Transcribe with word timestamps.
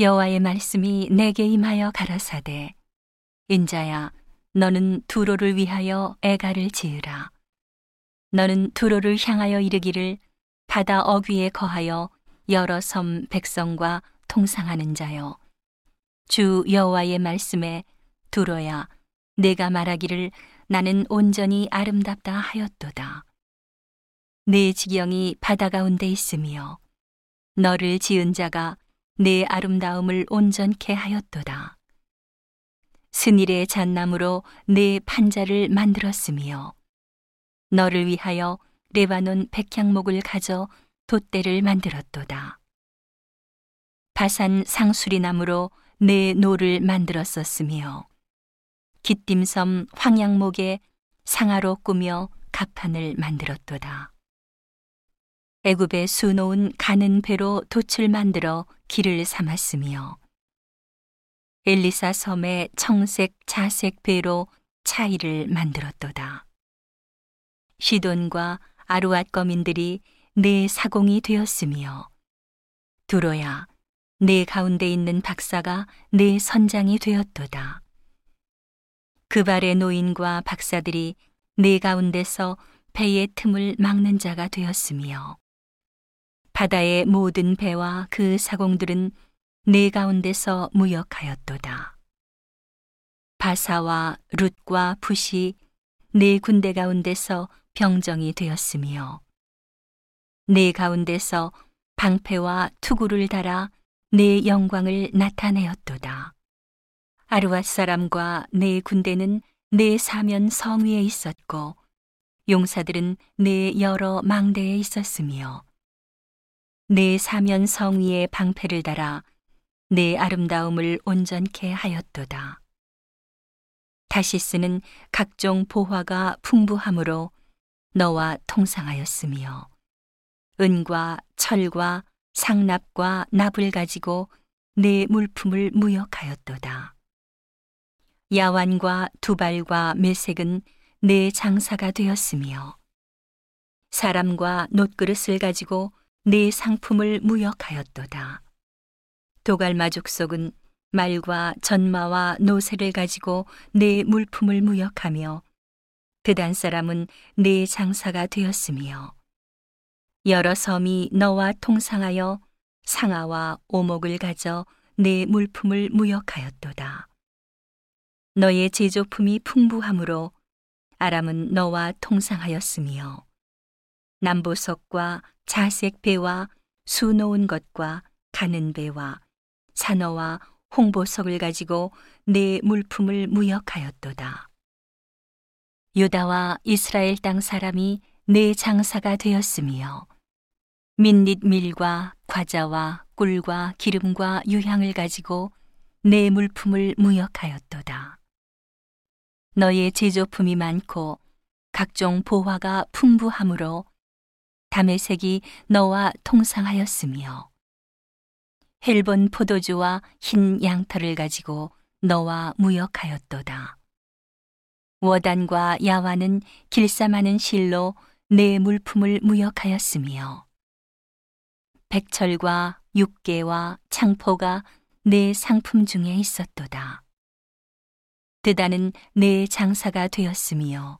여호와의 0.00 0.38
말씀이 0.38 1.08
내게 1.10 1.44
임하여 1.44 1.90
가라사대 1.92 2.72
인자야 3.48 4.12
너는 4.52 5.02
두로를 5.08 5.56
위하여 5.56 6.16
애가를 6.22 6.70
지으라. 6.70 7.32
너는 8.30 8.70
두로를 8.74 9.16
향하여 9.20 9.58
이르기를 9.60 10.18
바다 10.68 11.02
어귀에 11.02 11.48
거하여 11.48 12.10
여러 12.48 12.80
섬 12.80 13.26
백성과 13.26 14.02
통상하는 14.28 14.94
자여. 14.94 15.36
주 16.28 16.64
여호와의 16.70 17.18
말씀에 17.18 17.82
두로야 18.30 18.88
내가 19.36 19.68
말하기를 19.68 20.30
나는 20.68 21.06
온전히 21.08 21.66
아름답다 21.72 22.34
하였도다. 22.34 23.24
내 24.46 24.72
지경이 24.72 25.34
바다 25.40 25.68
가운데 25.68 26.06
있으며 26.06 26.78
너를 27.56 27.98
지은 27.98 28.32
자가 28.32 28.76
내 29.20 29.44
아름다움을 29.48 30.26
온전케 30.30 30.92
하였도다. 30.92 31.76
스닐의 33.10 33.66
잣나무로 33.66 34.44
내 34.66 35.00
판자를 35.00 35.70
만들었으며 35.70 36.72
너를 37.70 38.06
위하여 38.06 38.60
레바논 38.90 39.48
백향목을 39.50 40.20
가져 40.20 40.68
돛대를 41.08 41.62
만들었도다. 41.62 42.60
바산 44.14 44.62
상수리나무로 44.64 45.72
내 45.98 46.32
노를 46.34 46.80
만들었으며 46.80 48.06
깃딤 49.02 49.52
섬 49.52 49.86
황양목에 49.94 50.78
상하로 51.24 51.78
꾸며 51.82 52.28
갑판을 52.52 53.16
만들었도다. 53.18 54.12
애굽에 55.68 56.06
수놓은 56.06 56.72
가는 56.78 57.20
배로 57.20 57.62
돛을 57.68 58.08
만들어 58.08 58.64
길을 58.88 59.26
삼았으며 59.26 60.16
엘리사 61.66 62.14
섬에 62.14 62.70
청색 62.74 63.34
자색 63.44 64.02
배로 64.02 64.46
차이를 64.84 65.46
만들었도다. 65.48 66.46
시돈과 67.80 68.60
아루앗 68.86 69.30
거민들이 69.30 70.00
내 70.32 70.66
사공이 70.68 71.20
되었으며 71.20 72.08
두로야 73.06 73.66
내 74.20 74.46
가운데 74.46 74.90
있는 74.90 75.20
박사가 75.20 75.86
내 76.08 76.38
선장이 76.38 76.98
되었도다. 76.98 77.82
그 79.28 79.44
발의 79.44 79.74
노인과 79.74 80.44
박사들이 80.46 81.14
내 81.58 81.78
가운데서 81.78 82.56
배의 82.94 83.28
틈을 83.34 83.76
막는 83.78 84.18
자가 84.18 84.48
되었으며 84.48 85.36
바다의 86.58 87.04
모든 87.04 87.54
배와 87.54 88.08
그 88.10 88.36
사공들은 88.36 89.12
내 89.66 89.90
가운데서 89.90 90.70
무역하였도다. 90.74 91.96
바사와 93.38 94.18
룻과 94.32 94.96
붓이 95.00 95.54
내 96.12 96.40
군대 96.40 96.72
가운데서 96.72 97.48
병정이 97.74 98.32
되었으며 98.32 99.20
내 100.48 100.72
가운데서 100.72 101.52
방패와 101.94 102.70
투구를 102.80 103.28
달아 103.28 103.70
내 104.10 104.44
영광을 104.44 105.12
나타내었도다. 105.14 106.34
아르왓 107.28 107.62
사람과 107.62 108.48
내 108.50 108.80
군대는 108.80 109.42
내 109.70 109.96
사면 109.96 110.48
성 110.48 110.86
위에 110.86 111.02
있었고 111.02 111.76
용사들은 112.48 113.16
내 113.36 113.78
여러 113.78 114.22
망대에 114.24 114.76
있었으며 114.76 115.67
내 116.90 117.18
사면 117.18 117.66
성 117.66 118.00
위에 118.00 118.26
방패를 118.28 118.82
달아 118.82 119.22
내 119.90 120.16
아름다움을 120.16 120.98
온전케 121.04 121.70
하였도다. 121.70 122.62
다시스는 124.08 124.80
각종 125.12 125.66
보화가 125.66 126.38
풍부함으로 126.40 127.30
너와 127.92 128.38
통상하였으며 128.46 129.68
은과 130.62 131.18
철과 131.36 132.04
상납과 132.32 133.26
납을 133.32 133.70
가지고 133.70 134.30
내 134.74 135.04
물품을 135.10 135.72
무역하였도다. 135.74 136.94
야완과 138.34 139.10
두발과 139.20 139.92
메색은 139.94 140.62
내 141.00 141.30
장사가 141.30 141.90
되었으며 141.90 142.78
사람과 143.90 144.68
놋그릇을 144.70 145.38
가지고 145.38 145.92
네 146.30 146.50
상품을 146.50 147.20
무역하였도다. 147.22 148.42
도갈마 149.44 149.88
족속은 149.88 150.52
말과 150.92 151.54
전마와 151.62 152.36
노새를 152.38 152.92
가지고 152.92 153.46
네 153.72 154.04
물품을 154.04 154.60
무역하며 154.60 155.42
드단 156.24 156.52
사람은 156.52 157.06
네 157.36 157.64
장사가 157.64 158.26
되었으며 158.26 159.14
여러 160.26 160.54
섬이 160.54 161.08
너와 161.12 161.54
통상하여 161.62 162.42
상아와 162.84 163.56
오목을 163.66 164.18
가져 164.18 164.66
네 164.96 165.24
물품을 165.24 165.88
무역하였도다. 165.94 167.08
너의 168.34 168.68
제조품이 168.68 169.40
풍부함으로 169.44 170.32
아람은 170.98 171.54
너와 171.54 171.94
통상하였으며 172.02 173.27
남보석과 174.20 175.22
자색 175.46 176.02
배와 176.02 176.48
수놓은 176.86 177.46
것과 177.46 178.02
가는 178.32 178.72
배와 178.72 179.20
산어와 179.74 180.40
홍보석을 180.76 181.38
가지고 181.38 181.92
내 182.24 182.60
물품을 182.62 183.28
무역하였도다. 183.28 184.48
유다와 185.96 186.58
이스라엘 186.64 187.16
땅 187.16 187.40
사람이 187.40 188.00
내 188.26 188.54
장사가 188.54 189.16
되었으며 189.16 190.06
민닛 190.96 191.46
밀과 191.46 192.14
과자와 192.26 193.04
꿀과 193.14 193.74
기름과 193.78 194.42
유향을 194.48 194.92
가지고 194.92 195.52
내 196.02 196.28
물품을 196.30 196.94
무역하였도다. 196.98 198.18
너의 199.54 199.92
제조품이 199.92 200.56
많고 200.56 201.18
각종 201.72 202.22
보화가 202.22 202.86
풍부함으로 202.92 203.84
담의색이 204.70 205.42
너와 205.66 206.12
통상하였으며 206.24 207.50
헬본 208.86 209.30
포도주와 209.30 210.02
흰 210.20 210.62
양털을 210.62 211.14
가지고 211.14 211.72
너와 212.00 212.54
무역하였도다. 212.58 213.76
워단과 215.00 215.78
야와는 215.84 216.42
길쌈하는 216.70 217.38
실로 217.38 217.94
내 218.28 218.58
물품을 218.58 219.20
무역하였으며 219.22 220.46
백철과 221.88 222.80
육개와 222.94 223.78
창포가 223.90 224.64
내 225.02 225.32
상품 225.32 225.86
중에 225.86 226.14
있었도다. 226.14 227.02
드다는 228.42 228.92
내 229.14 229.46
장사가 229.46 230.08
되었으며 230.08 230.98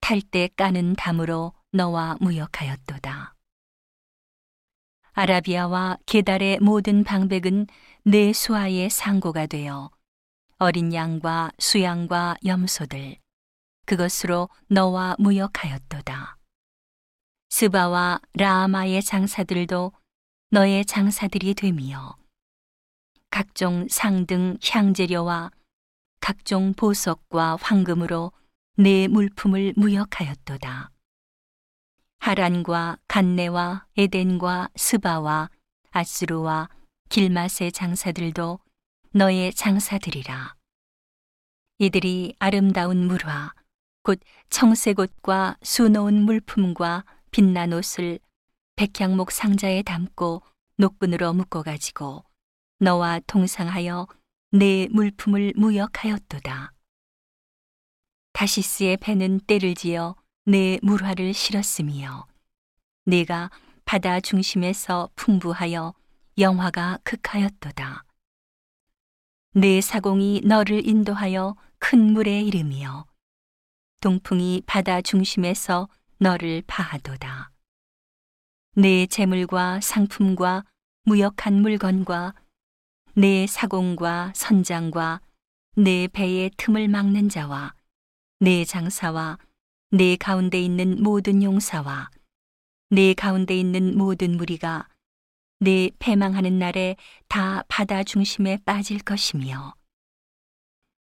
탈 0.00 0.20
때 0.20 0.48
까는 0.48 0.94
담으로 0.94 1.52
너와 1.74 2.18
무역하였도다. 2.20 3.34
아라비아와 5.12 5.98
게달의 6.06 6.60
모든 6.60 7.02
방백은 7.02 7.66
내 8.04 8.32
수하의 8.32 8.90
상고가 8.90 9.46
되어 9.46 9.90
어린 10.58 10.94
양과 10.94 11.50
수양과 11.58 12.36
염소들 12.46 13.16
그것으로 13.86 14.48
너와 14.68 15.16
무역하였도다. 15.18 16.38
스바와 17.50 18.20
라아마의 18.34 19.02
장사들도 19.02 19.92
너의 20.50 20.84
장사들이 20.84 21.54
되며 21.54 22.14
각종 23.30 23.88
상등 23.90 24.58
향재료와 24.62 25.50
각종 26.20 26.72
보석과 26.74 27.58
황금으로 27.60 28.30
내 28.76 29.08
물품을 29.08 29.74
무역하였도다. 29.76 30.93
하란과 32.24 32.96
간네와 33.06 33.84
에덴과 33.98 34.70
스바와 34.76 35.50
아스루와 35.90 36.70
길맛의 37.10 37.70
장사들도 37.70 38.60
너의 39.10 39.52
장사들이라. 39.52 40.54
이들이 41.80 42.34
아름다운 42.38 43.06
물화, 43.08 43.52
곧 44.02 44.20
청색 44.48 45.00
옷과 45.00 45.58
수놓은 45.62 46.22
물품과 46.22 47.04
빛난 47.30 47.74
옷을 47.74 48.18
백향목 48.76 49.30
상자에 49.30 49.82
담고 49.82 50.40
노끈으로 50.78 51.34
묶어 51.34 51.62
가지고 51.62 52.24
너와 52.78 53.20
동상하여 53.26 54.08
내 54.50 54.88
물품을 54.90 55.52
무역하였도다. 55.56 56.72
다시스의 58.32 58.96
배는 58.96 59.40
때를 59.40 59.74
지어 59.74 60.16
내 60.46 60.78
물화를 60.82 61.32
실었으며 61.32 62.26
내가 63.06 63.50
바다 63.86 64.20
중심에서 64.20 65.08
풍부하여 65.16 65.94
영화가 66.36 66.98
극하였도다. 67.02 68.04
내 69.54 69.80
사공이 69.80 70.42
너를 70.44 70.86
인도하여 70.86 71.56
큰 71.78 72.12
물에 72.12 72.42
이름이여 72.42 73.06
동풍이 74.00 74.62
바다 74.66 75.00
중심에서 75.00 75.88
너를 76.18 76.62
파하도다. 76.66 77.50
내 78.76 79.06
재물과 79.06 79.80
상품과 79.80 80.64
무역한 81.04 81.62
물건과 81.62 82.34
내 83.14 83.46
사공과 83.46 84.32
선장과 84.36 85.22
내 85.76 86.06
배의 86.08 86.50
틈을 86.58 86.88
막는 86.88 87.30
자와 87.30 87.72
내 88.40 88.66
장사와 88.66 89.38
내 89.96 90.16
가운데 90.16 90.60
있는 90.60 91.00
모든 91.04 91.40
용사와 91.40 92.10
내 92.90 93.14
가운데 93.14 93.56
있는 93.56 93.96
모든 93.96 94.36
무리가 94.36 94.88
내 95.60 95.88
패망하는 96.00 96.58
날에 96.58 96.96
다 97.28 97.62
바다 97.68 98.02
중심에 98.02 98.58
빠질 98.64 98.98
것이며 98.98 99.72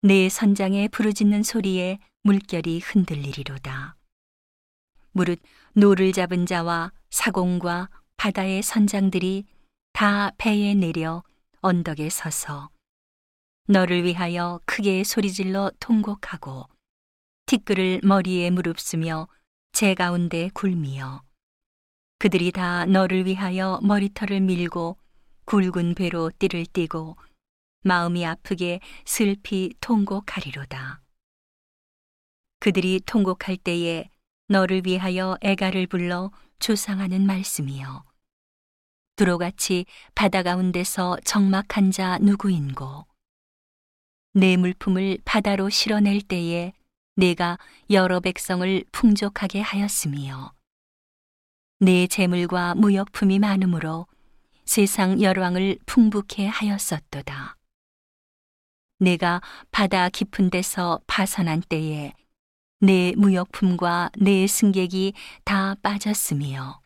내 0.02 0.28
선장의 0.28 0.90
부르짖는 0.90 1.42
소리에 1.42 2.00
물결이 2.24 2.80
흔들리리로다. 2.80 3.96
무릇 5.12 5.40
노를 5.72 6.12
잡은 6.12 6.44
자와 6.44 6.92
사공과 7.08 7.88
바다의 8.18 8.62
선장들이 8.62 9.46
다 9.94 10.32
배에 10.36 10.74
내려 10.74 11.22
언덕에 11.62 12.10
서서 12.10 12.68
너를 13.68 14.04
위하여 14.04 14.60
크게 14.66 15.02
소리질러 15.02 15.70
통곡하고 15.80 16.66
티끌을 17.46 18.00
머리에 18.02 18.50
무릅쓰며 18.50 19.28
제 19.72 19.94
가운데 19.94 20.50
굴미여 20.54 21.22
그들이 22.18 22.52
다 22.52 22.86
너를 22.86 23.26
위하여 23.26 23.80
머리털을 23.82 24.40
밀고 24.40 24.96
굵은 25.44 25.94
배로 25.94 26.30
띠를 26.38 26.66
띠고 26.66 27.16
마음이 27.84 28.24
아프게 28.24 28.80
슬피 29.04 29.74
통곡하리로다. 29.80 31.02
그들이 32.60 33.00
통곡할 33.04 33.56
때에 33.56 34.08
너를 34.46 34.82
위하여 34.86 35.36
애가를 35.40 35.88
불러 35.88 36.30
조상하는 36.60 37.26
말씀이여. 37.26 38.04
두로같이 39.16 39.84
바다 40.14 40.44
가운데서 40.44 41.16
적막한 41.24 41.90
자 41.90 42.18
누구인고. 42.18 43.06
내 44.34 44.56
물품을 44.56 45.18
바다로 45.24 45.70
실어낼 45.70 46.22
때에 46.22 46.72
내가 47.14 47.58
여러 47.90 48.20
백성을 48.20 48.84
풍족하게 48.90 49.60
하였으며 49.60 50.54
내 51.78 52.06
재물과 52.06 52.74
무역품이 52.76 53.38
많으므로 53.38 54.06
세상 54.64 55.20
열왕을 55.20 55.78
풍부케 55.84 56.46
하였었도다. 56.46 57.56
내가 58.98 59.42
바다 59.72 60.08
깊은 60.08 60.50
데서 60.50 61.00
파선한 61.06 61.62
때에 61.68 62.12
내 62.78 63.12
무역품과 63.16 64.12
내 64.18 64.46
승객이 64.46 65.12
다 65.44 65.74
빠졌으며 65.82 66.80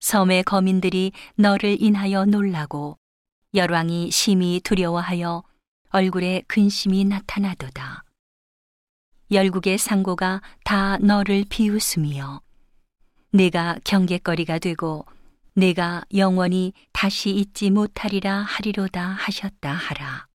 섬의 0.00 0.44
거민들이 0.44 1.12
너를 1.36 1.80
인하여 1.80 2.24
놀라고 2.24 2.98
열왕이 3.54 4.10
심히 4.10 4.60
두려워하여 4.62 5.44
얼굴에 5.90 6.42
근심이 6.48 7.04
나타나도다. 7.04 8.04
열국의 9.30 9.78
상고가 9.78 10.42
다 10.64 10.98
너를 10.98 11.44
비웃으며 11.48 12.40
내가 13.32 13.78
경계거리가 13.84 14.58
되고 14.58 15.06
내가 15.54 16.02
영원히 16.14 16.72
다시 16.92 17.30
잊지 17.30 17.70
못하리라 17.70 18.38
하리로다 18.42 19.02
하셨다 19.02 19.70
하라. 19.72 20.29